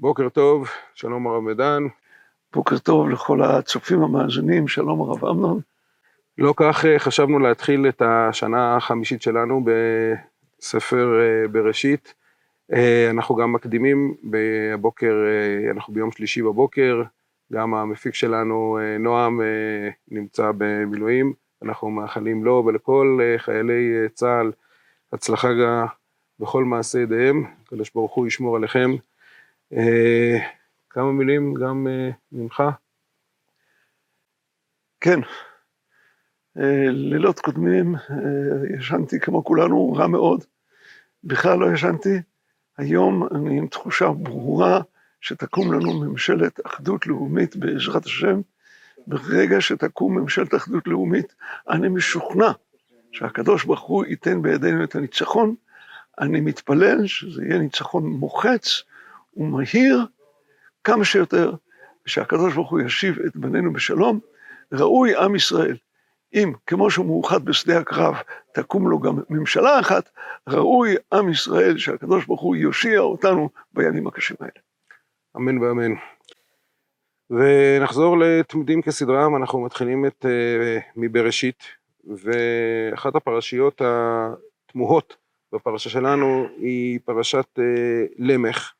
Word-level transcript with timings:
בוקר 0.00 0.28
טוב, 0.28 0.68
שלום 0.94 1.26
הרב 1.26 1.42
מדן. 1.42 1.82
בוקר 2.52 2.78
טוב 2.78 3.08
לכל 3.08 3.42
הצופים 3.42 4.02
המאזינים, 4.02 4.68
שלום 4.68 5.00
הרב 5.00 5.24
אמנון. 5.24 5.60
לא 6.38 6.54
כך 6.56 6.84
אה, 6.84 6.98
חשבנו 6.98 7.38
להתחיל 7.38 7.88
את 7.88 8.02
השנה 8.04 8.76
החמישית 8.76 9.22
שלנו 9.22 9.64
בספר 9.64 11.20
אה, 11.20 11.48
בראשית. 11.48 12.14
אה, 12.72 13.10
אנחנו 13.10 13.34
גם 13.36 13.52
מקדימים 13.52 14.14
בבוקר, 14.24 15.14
אנחנו 15.70 15.94
ביום 15.94 16.12
שלישי 16.12 16.42
בבוקר, 16.42 17.02
גם 17.52 17.74
המפיק 17.74 18.14
שלנו, 18.14 18.78
נועם, 19.00 19.40
נמצא 20.08 20.50
במילואים. 20.58 21.32
אנחנו 21.62 21.90
מאחלים 21.90 22.44
לו 22.44 22.64
ולכל 22.66 23.18
חיילי 23.36 24.08
צה"ל 24.14 24.52
הצלחה 25.12 25.48
בכל 26.40 26.64
מעשה 26.64 26.98
ידיהם, 26.98 27.44
הקדוש 27.66 27.90
ברוך 27.94 28.14
הוא 28.14 28.26
ישמור 28.26 28.56
עליכם. 28.56 28.90
כמה 30.90 31.12
מילים 31.12 31.54
גם 31.54 31.86
ממך. 32.32 32.62
כן, 35.00 35.20
לילות 36.90 37.38
קודמים 37.38 37.94
ישנתי 38.78 39.20
כמו 39.20 39.44
כולנו 39.44 39.92
רע 39.92 40.06
מאוד, 40.06 40.44
בכלל 41.24 41.58
לא 41.58 41.72
ישנתי. 41.72 42.20
היום 42.78 43.28
אני 43.34 43.58
עם 43.58 43.66
תחושה 43.66 44.08
ברורה 44.10 44.80
שתקום 45.20 45.72
לנו 45.72 46.00
ממשלת 46.00 46.66
אחדות 46.66 47.06
לאומית 47.06 47.56
בעזרת 47.56 48.04
השם. 48.04 48.40
ברגע 49.06 49.60
שתקום 49.60 50.18
ממשלת 50.18 50.54
אחדות 50.54 50.86
לאומית, 50.86 51.34
אני 51.70 51.88
משוכנע 51.88 52.50
שהקדוש 53.12 53.64
ברוך 53.64 53.80
הוא 53.80 54.04
ייתן 54.04 54.42
בידינו 54.42 54.84
את 54.84 54.94
הניצחון. 54.94 55.54
אני 56.20 56.40
מתפלל 56.40 57.06
שזה 57.06 57.44
יהיה 57.44 57.58
ניצחון 57.58 58.06
מוחץ 58.06 58.82
ומהיר 59.38 60.06
כמה 60.84 61.04
שיותר, 61.04 61.52
ושהקדוש 62.06 62.54
ברוך 62.54 62.70
הוא 62.70 62.80
ישיב 62.80 63.18
את 63.26 63.36
בנינו 63.36 63.72
בשלום. 63.72 64.20
ראוי 64.72 65.16
עם 65.16 65.36
ישראל 65.36 65.76
אם 66.34 66.52
כמו 66.66 66.90
שהוא 66.90 67.06
מאוחד 67.06 67.44
בשדה 67.44 67.78
הקרב, 67.78 68.16
תקום 68.54 68.88
לו 68.88 68.98
גם 68.98 69.18
ממשלה 69.30 69.80
אחת, 69.80 70.10
ראוי 70.48 70.96
עם 71.14 71.28
ישראל 71.28 71.78
שהקדוש 71.78 72.26
ברוך 72.26 72.40
הוא 72.40 72.56
יושיע 72.56 73.00
אותנו 73.00 73.48
בימים 73.72 74.06
הקשים 74.06 74.36
האלה. 74.40 74.60
אמן 75.36 75.58
ואמן. 75.58 75.92
ונחזור 77.30 78.18
לתמודים 78.18 78.82
כסדרם, 78.82 79.36
אנחנו 79.36 79.64
מתחילים 79.64 80.06
את 80.06 80.24
uh, 80.24 80.82
מבראשית, 80.96 81.62
ואחת 82.04 83.16
הפרשיות 83.16 83.82
התמוהות 83.84 85.16
בפרשה 85.52 85.90
שלנו 85.90 86.46
היא 86.58 87.00
פרשת 87.04 87.58
uh, 87.58 87.62
למך. 88.18 88.72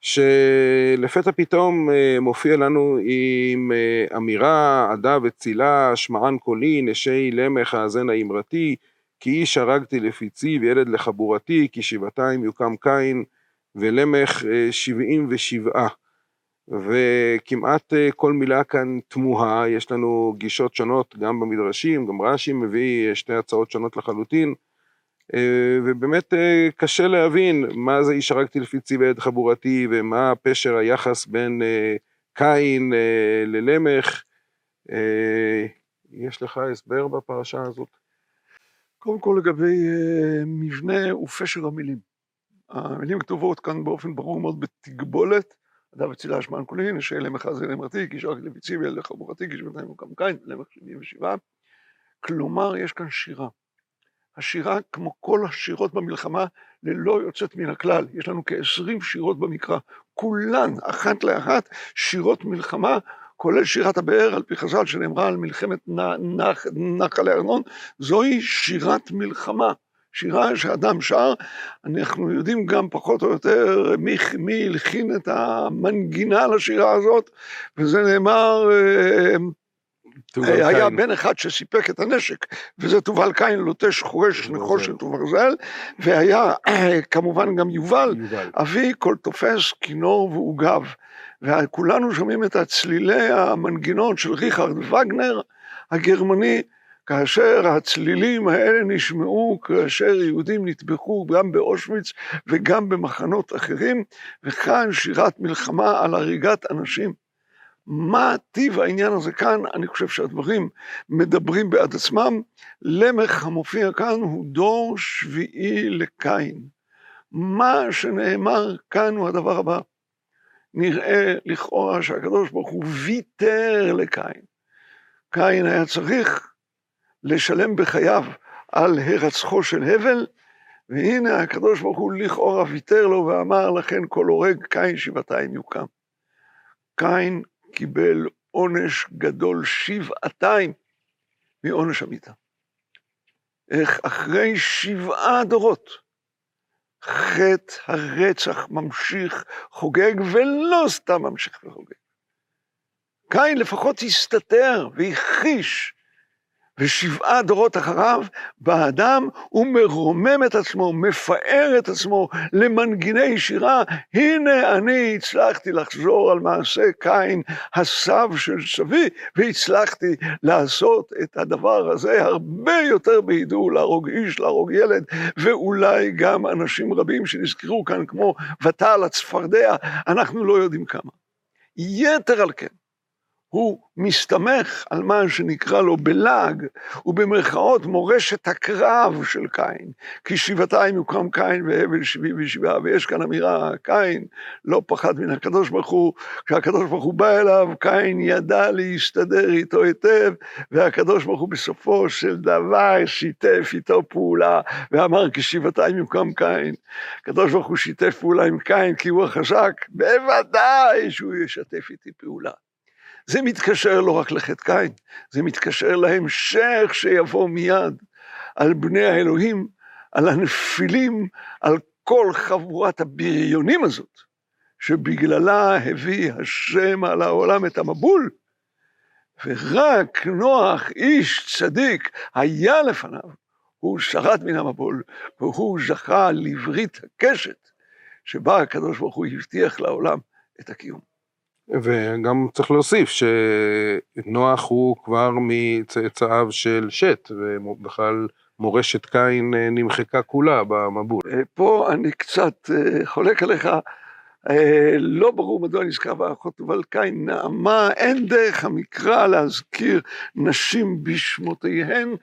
שלפתע 0.00 1.32
פתאום 1.32 1.90
אה, 1.90 2.20
מופיע 2.20 2.56
לנו 2.56 2.98
עם 3.02 3.72
אה, 3.72 4.16
אמירה, 4.16 4.88
עדה 4.92 5.18
וצילה, 5.22 5.92
שמען 5.94 6.38
קולי, 6.38 6.82
נשי 6.82 7.30
למך 7.30 7.74
האזן 7.74 8.10
האמרתי, 8.10 8.76
כי 9.20 9.30
איש 9.30 9.58
הרגתי 9.58 10.00
לפיצי 10.00 10.58
וילד 10.58 10.88
לחבורתי, 10.88 11.68
כי 11.72 11.82
שבעתיים 11.82 12.44
יוקם 12.44 12.76
קין 12.80 13.24
ולמך 13.74 14.44
אה, 14.44 14.68
שבעים 14.70 15.26
ושבעה. 15.30 15.88
וכמעט 16.68 17.92
כל 18.16 18.32
מילה 18.32 18.64
כאן 18.64 18.98
תמוהה, 19.08 19.68
יש 19.68 19.90
לנו 19.90 20.34
גישות 20.38 20.74
שונות 20.74 21.16
גם 21.18 21.40
במדרשים, 21.40 22.06
גם 22.06 22.22
רש"י 22.22 22.52
מביא 22.52 23.14
שתי 23.14 23.34
הצעות 23.34 23.70
שונות 23.70 23.96
לחלוטין. 23.96 24.54
אה, 25.34 25.78
ובאמת 25.84 26.34
אה, 26.34 26.68
קשה 26.76 27.06
להבין 27.08 27.64
מה 27.74 28.02
זה 28.02 28.12
איש 28.12 28.32
הרגתי 28.32 28.60
לפי 28.60 28.78
ועד 29.00 29.18
חבורתי 29.18 29.88
ומה 29.90 30.32
פשר 30.42 30.76
היחס 30.76 31.26
בין 31.26 31.62
אה, 31.62 31.96
קין 32.34 32.92
ללמך. 33.46 34.22
יש 36.10 36.42
לך 36.42 36.58
הסבר 36.58 37.08
בפרשה 37.08 37.62
הזאת? 37.62 37.88
קודם 38.98 39.20
כל 39.20 39.36
לגבי 39.38 39.76
מבנה 40.46 41.16
ופשר 41.16 41.66
המילים. 41.66 41.98
המילים 42.68 43.18
כתובות 43.18 43.60
כאן 43.60 43.84
באופן 43.84 44.14
ברור 44.14 44.40
מאוד 44.40 44.60
בתגבולת, 44.60 45.54
אדם 45.96 46.10
וצילה 46.10 46.42
שמען 46.42 46.64
כולין, 46.66 47.00
שלמך 47.00 47.48
זה 47.52 47.66
למרתי, 47.66 48.08
כי 48.10 48.20
שרק 48.20 48.38
לביצי 48.42 48.76
ואל 48.76 48.98
לחבורתי, 48.98 49.48
כי 49.50 49.56
שבינתיים 49.56 49.88
הוא 49.88 49.98
קם 49.98 50.14
קין, 50.16 50.38
למך 50.44 50.66
שבעים 50.70 50.98
ושבעה. 51.00 51.34
כלומר, 52.20 52.76
יש 52.76 52.92
כאן 52.92 53.10
שירה. 53.10 53.48
השירה, 54.36 54.78
כמו 54.92 55.12
כל 55.20 55.40
השירות 55.48 55.94
במלחמה, 55.94 56.46
ללא 56.82 57.20
יוצאת 57.22 57.56
מן 57.56 57.70
הכלל. 57.70 58.06
יש 58.14 58.28
לנו 58.28 58.42
כעשרים 58.46 59.00
שירות 59.00 59.38
במקרא, 59.38 59.78
כולן, 60.14 60.74
אחת 60.82 61.24
לאחת, 61.24 61.68
שירות 61.94 62.44
מלחמה, 62.44 62.98
כולל 63.36 63.64
שירת 63.64 63.98
הבאר, 63.98 64.34
על 64.34 64.42
פי 64.42 64.56
חז"ל, 64.56 64.86
שנאמרה 64.86 65.28
על 65.28 65.36
מלחמת 65.36 65.78
נחלי 66.72 67.32
ארנון, 67.32 67.62
זוהי 67.98 68.40
שירת 68.40 69.10
מלחמה. 69.10 69.72
שירה 70.12 70.56
שאדם 70.56 71.00
שר, 71.00 71.34
אנחנו 71.84 72.32
יודעים 72.32 72.66
גם 72.66 72.88
פחות 72.90 73.22
או 73.22 73.28
יותר 73.28 73.94
מי, 73.98 74.16
מי 74.38 74.66
הלחין 74.66 75.16
את 75.16 75.28
המנגינה 75.28 76.46
לשירה 76.46 76.92
הזאת, 76.92 77.30
וזה 77.78 78.02
נאמר 78.02 78.70
אה, 78.72 79.36
היה 80.44 80.90
בן 80.90 81.10
אחד 81.10 81.38
שסיפק 81.38 81.90
את 81.90 82.00
הנשק, 82.00 82.46
וזה 82.78 83.00
תובל 83.00 83.32
קין 83.32 83.58
לוטש 83.58 84.02
חורש 84.02 84.50
נחושת 84.50 85.02
וברזל, 85.02 85.54
והיה 85.98 86.52
כמובן 87.10 87.56
גם 87.56 87.70
יובל, 87.70 88.14
אבי 88.54 88.92
כל 88.98 89.14
תופס 89.22 89.72
כינור 89.80 90.32
ועוגב. 90.32 90.82
וכולנו 91.42 92.14
שומעים 92.14 92.44
את 92.44 92.56
הצלילי 92.56 93.30
המנגינות 93.30 94.18
של 94.18 94.32
ריכרד 94.32 94.78
וגנר 94.78 95.40
הגרמני, 95.90 96.62
כאשר 97.06 97.66
הצלילים 97.66 98.48
האלה 98.48 98.84
נשמעו 98.84 99.60
כאשר 99.60 100.14
יהודים 100.14 100.68
נטבחו 100.68 101.26
גם 101.26 101.52
באושוויץ 101.52 102.12
וגם 102.46 102.88
במחנות 102.88 103.56
אחרים, 103.56 104.04
וכאן 104.44 104.92
שירת 104.92 105.40
מלחמה 105.40 106.00
על 106.00 106.14
הריגת 106.14 106.70
אנשים. 106.70 107.25
מה 107.86 108.34
טיב 108.50 108.80
העניין 108.80 109.12
הזה 109.12 109.32
כאן? 109.32 109.60
אני 109.74 109.86
חושב 109.86 110.08
שהדברים 110.08 110.68
מדברים 111.08 111.70
בעד 111.70 111.94
עצמם. 111.94 112.42
למך 112.82 113.44
המופיע 113.44 113.92
כאן 113.92 114.20
הוא 114.20 114.44
דור 114.46 114.98
שביעי 114.98 115.90
לקין. 115.90 116.62
מה 117.32 117.82
שנאמר 117.90 118.76
כאן 118.90 119.16
הוא 119.16 119.28
הדבר 119.28 119.58
הבא. 119.58 119.78
נראה 120.74 121.34
לכאורה 121.46 122.02
שהקדוש 122.02 122.50
ברוך 122.50 122.70
הוא 122.70 122.84
ויתר 123.04 123.92
לקין. 123.92 124.42
קין 125.30 125.66
היה 125.66 125.86
צריך 125.86 126.52
לשלם 127.24 127.76
בחייו 127.76 128.24
על 128.72 128.98
הרצחו 128.98 129.62
של 129.62 129.82
הבל, 129.82 130.26
והנה 130.88 131.42
הקדוש 131.42 131.80
ברוך 131.80 131.98
הוא 131.98 132.12
לכאורה 132.12 132.64
ויתר 132.64 133.06
לו 133.06 133.26
ואמר 133.26 133.70
לכן 133.70 134.00
כל 134.08 134.26
הורג 134.26 134.64
קין 134.64 134.96
שבעתיים 134.96 135.54
יוקם. 135.54 135.84
קין 136.96 137.42
קיבל 137.74 138.26
עונש 138.50 139.06
גדול 139.18 139.64
שבעתיים 139.64 140.72
מעונש 141.64 142.02
המיתה. 142.02 142.32
איך 143.70 144.00
אחרי 144.06 144.56
שבעה 144.56 145.44
דורות 145.44 145.90
חטא 147.04 147.74
הרצח 147.86 148.68
ממשיך, 148.70 149.44
חוגג, 149.70 150.14
ולא 150.32 150.88
סתם 150.88 151.22
ממשיך 151.22 151.64
וחוגג. 151.64 151.96
קין 153.32 153.58
לפחות 153.58 153.96
הסתתר 154.06 154.88
והכחיש 154.94 155.95
ושבעה 156.80 157.42
דורות 157.42 157.76
אחריו, 157.76 158.22
באדם 158.60 159.28
הוא 159.48 159.66
מרומם 159.66 160.44
את 160.46 160.54
עצמו, 160.54 160.92
מפאר 160.92 161.74
את 161.78 161.88
עצמו 161.88 162.28
למנגיני 162.52 163.38
שירה, 163.38 163.82
הנה 164.14 164.76
אני 164.76 165.16
הצלחתי 165.16 165.72
לחזור 165.72 166.30
על 166.30 166.40
מעשה 166.40 166.82
קין, 167.00 167.42
הסב 167.74 168.28
של 168.36 168.66
סבי, 168.66 169.08
והצלחתי 169.36 170.16
לעשות 170.42 171.12
את 171.22 171.36
הדבר 171.36 171.90
הזה 171.90 172.24
הרבה 172.24 172.80
יותר 172.88 173.20
בהידור, 173.20 173.72
להרוג 173.72 174.08
איש, 174.08 174.40
להרוג 174.40 174.72
ילד, 174.72 175.04
ואולי 175.36 176.10
גם 176.10 176.46
אנשים 176.46 176.94
רבים 176.94 177.26
שנזכרו 177.26 177.84
כאן, 177.84 178.06
כמו 178.06 178.34
ותעל 178.62 179.04
הצפרדע, 179.04 179.76
אנחנו 180.08 180.44
לא 180.44 180.54
יודעים 180.58 180.84
כמה. 180.84 181.10
יתר 181.76 182.42
על 182.42 182.52
כן, 182.56 182.66
הוא 183.48 183.78
מסתמך 183.96 184.84
על 184.90 185.02
מה 185.02 185.28
שנקרא 185.28 185.82
לו 185.82 185.96
בלעג, 185.96 186.66
ובמרכאות 187.06 187.86
מורשת 187.86 188.48
הקרב 188.48 189.24
של 189.24 189.46
קין, 189.48 189.92
כי 190.24 190.36
שבעתיים 190.36 190.94
יוקם 190.94 191.30
קין 191.30 191.66
והבל 191.68 192.02
שבעים 192.02 192.36
ושבעה, 192.38 192.80
ויש 192.82 193.06
כאן 193.06 193.22
אמירה, 193.22 193.70
קין 193.82 194.24
לא 194.64 194.82
פחד 194.86 195.20
מן 195.20 195.30
הקדוש 195.30 195.70
ברוך 195.70 195.88
הוא, 195.90 196.12
כשהקדוש 196.46 196.90
ברוך 196.90 197.04
הוא 197.04 197.14
בא 197.14 197.40
אליו, 197.40 197.68
קין 197.80 198.20
ידע 198.20 198.70
להסתדר 198.70 199.52
איתו 199.52 199.82
היטב, 199.82 200.32
והקדוש 200.70 201.24
ברוך 201.24 201.40
הוא 201.40 201.48
בסופו 201.48 202.08
של 202.08 202.36
דבר 202.36 203.06
שיתף 203.06 203.70
איתו 203.74 204.02
פעולה, 204.08 204.60
ואמר 204.92 205.30
כי 205.30 205.42
שבעתיים 205.42 205.98
יוקם 205.98 206.32
קין. 206.32 206.74
הקדוש 207.20 207.52
ברוך 207.52 207.66
הוא 207.66 207.76
שיתף 207.76 208.18
פעולה 208.20 208.44
עם 208.44 208.58
קין 208.58 208.94
כי 208.94 209.08
הוא 209.08 209.24
החזק, 209.24 209.72
בוודאי 209.88 211.10
שהוא 211.10 211.34
ישתף 211.34 211.90
איתי 211.90 212.10
פעולה. 212.16 212.50
זה 213.26 213.42
מתקשר 213.42 214.00
לא 214.00 214.12
רק 214.12 214.30
לחטא 214.30 214.64
קין, 214.64 214.92
זה 215.30 215.42
מתקשר 215.42 215.96
להמשך 215.96 216.90
שיבוא 216.92 217.48
מיד 217.48 218.02
על 218.56 218.74
בני 218.74 219.04
האלוהים, 219.04 219.68
על 220.12 220.28
הנפילים, 220.28 221.28
על 221.60 221.78
כל 222.04 222.32
חבורת 222.32 223.00
הבריונים 223.00 223.84
הזאת, 223.84 224.20
שבגללה 224.78 225.76
הביא 225.76 226.32
השם 226.32 227.04
על 227.04 227.22
העולם 227.22 227.66
את 227.66 227.78
המבול, 227.78 228.30
ורק 229.46 230.26
נוח, 230.26 230.90
איש 230.90 231.56
צדיק, 231.58 232.10
היה 232.34 232.82
לפניו, 232.82 233.30
הוא 233.80 233.98
שרת 233.98 234.40
מן 234.40 234.56
המבול, 234.56 235.02
והוא 235.40 235.80
זכה 235.86 236.32
לברית 236.32 237.00
הקשת, 237.04 237.68
שבה 238.24 238.62
הקדוש 238.62 238.98
ברוך 238.98 239.14
הוא 239.14 239.26
הבטיח 239.26 239.80
לעולם 239.80 240.18
את 240.60 240.70
הקיום. 240.70 241.15
וגם 241.68 242.48
צריך 242.52 242.70
להוסיף 242.70 243.10
שנוח 243.10 244.68
הוא 244.68 244.96
כבר 245.04 245.30
מצאצאיו 245.40 246.52
של 246.52 246.86
שת, 246.90 247.30
ובכלל 247.30 248.26
מורשת 248.58 249.06
קין 249.06 249.54
אה, 249.54 249.70
נמחקה 249.70 250.22
כולה 250.22 250.64
במבול. 250.64 251.22
אה, 251.32 251.40
פה 251.54 251.88
אני 251.92 252.12
קצת 252.12 252.70
אה, 252.70 253.06
חולק 253.06 253.42
עליך, 253.42 253.68
לא 254.98 255.30
ברור 255.30 255.60
מדוע 255.60 255.84
נזכר 255.84 256.14
באחות 256.14 256.60
אבל 256.60 256.82
קין, 256.82 257.24
נעמה, 257.24 257.88
אין 257.96 258.26
דרך 258.26 258.64
המקרא 258.64 259.26
להזכיר 259.26 260.00
נשים 260.36 261.04
בשמותיהן, 261.04 262.14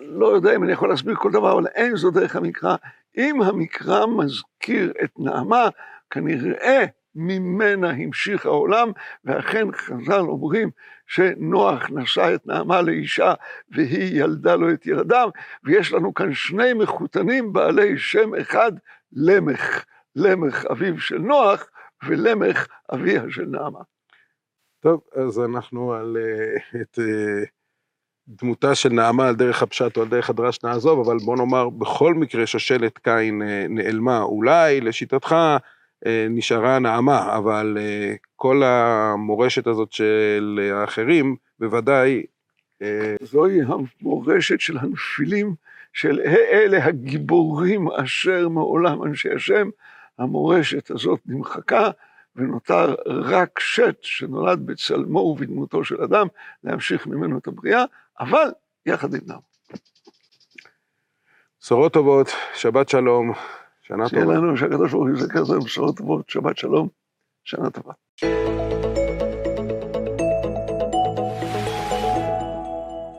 לא 0.00 0.26
יודע 0.26 0.56
אם 0.56 0.64
אני 0.64 0.72
יכול 0.72 0.88
להסביר 0.88 1.14
כל 1.14 1.30
דבר, 1.30 1.52
אבל 1.52 1.66
אין 1.66 1.96
זו 1.96 2.10
דרך 2.10 2.36
המקרא. 2.36 2.76
אם 3.18 3.42
המקרא 3.42 4.06
מזכיר 4.06 4.92
את 5.04 5.10
נעמה, 5.18 5.68
כנראה 6.10 6.84
ממנה 7.14 7.90
המשיך 7.90 8.46
העולם, 8.46 8.92
ואכן 9.24 9.72
חז"ל 9.72 10.20
אומרים 10.20 10.70
שנוח 11.06 11.90
נשא 11.90 12.34
את 12.34 12.46
נעמה 12.46 12.82
לאישה 12.82 13.34
והיא 13.70 14.22
ילדה 14.22 14.56
לו 14.56 14.72
את 14.72 14.86
ילדיו, 14.86 15.30
ויש 15.64 15.92
לנו 15.92 16.14
כאן 16.14 16.34
שני 16.34 16.72
מחותנים 16.72 17.52
בעלי 17.52 17.98
שם 17.98 18.34
אחד, 18.34 18.72
למך, 19.12 19.84
למך 20.16 20.64
אביו 20.64 21.00
של 21.00 21.18
נוח 21.18 21.70
ולמך 22.06 22.66
אביה 22.94 23.22
של 23.30 23.46
נעמה. 23.46 23.80
טוב, 24.80 25.00
אז 25.14 25.40
אנחנו 25.40 25.92
על 25.92 26.16
uh, 26.16 26.80
את 26.80 26.98
uh, 26.98 27.48
דמותה 28.28 28.74
של 28.74 28.88
נעמה 28.88 29.28
על 29.28 29.34
דרך 29.34 29.62
הפשט 29.62 29.96
או 29.96 30.02
על 30.02 30.08
דרך 30.08 30.30
הדרש 30.30 30.64
נעזוב, 30.64 31.00
אבל 31.00 31.16
בוא 31.24 31.36
נאמר, 31.36 31.68
בכל 31.68 32.14
מקרה 32.14 32.46
שושלת 32.46 32.98
קין 32.98 33.42
uh, 33.42 33.68
נעלמה. 33.68 34.22
אולי, 34.22 34.80
לשיטתך, 34.80 35.32
אה, 35.32 35.56
נשארה 36.30 36.78
נעמה, 36.78 37.36
אבל 37.36 37.78
אה, 37.80 38.14
כל 38.36 38.62
המורשת 38.64 39.66
הזאת 39.66 39.92
של 39.92 40.70
האחרים, 40.74 41.36
בוודאי... 41.58 42.22
אה, 42.82 43.16
זוהי 43.22 43.60
המורשת 43.62 44.60
של 44.60 44.78
הנפילים, 44.78 45.54
של 45.92 46.20
אלה 46.52 46.84
הגיבורים 46.84 47.88
אשר 47.92 48.48
מעולם 48.48 49.02
אנשי 49.02 49.28
השם, 49.32 49.68
המורשת 50.18 50.90
הזאת 50.90 51.20
נמחקה, 51.26 51.90
ונותר 52.36 52.94
רק 53.06 53.60
שת 53.60 53.98
שנולד 54.02 54.66
בצלמו 54.66 55.18
ובדמותו 55.18 55.84
של 55.84 56.02
אדם, 56.02 56.26
להמשיך 56.64 57.06
ממנו 57.06 57.38
את 57.38 57.46
הבריאה, 57.46 57.84
אבל 58.20 58.48
יחד 58.86 59.14
עם 59.14 59.20
נעמה. 59.26 59.40
בשורות 61.60 61.92
טובות, 61.92 62.28
שבת 62.54 62.88
שלום. 62.88 63.32
שנה 63.90 64.08
טובה. 64.08 64.22
שיהיה 64.22 64.24
לנו 64.24 64.56
שהקדוש 64.56 64.92
ברוך 64.92 65.04
הוא 65.04 65.16
יזכר 65.16 65.42
לנו 65.48 65.60
בשורות 65.60 65.96
טובות, 65.96 66.30
שבת 66.30 66.56
שלום, 66.56 66.88
שנה 67.44 67.70
טובה. 67.70 67.92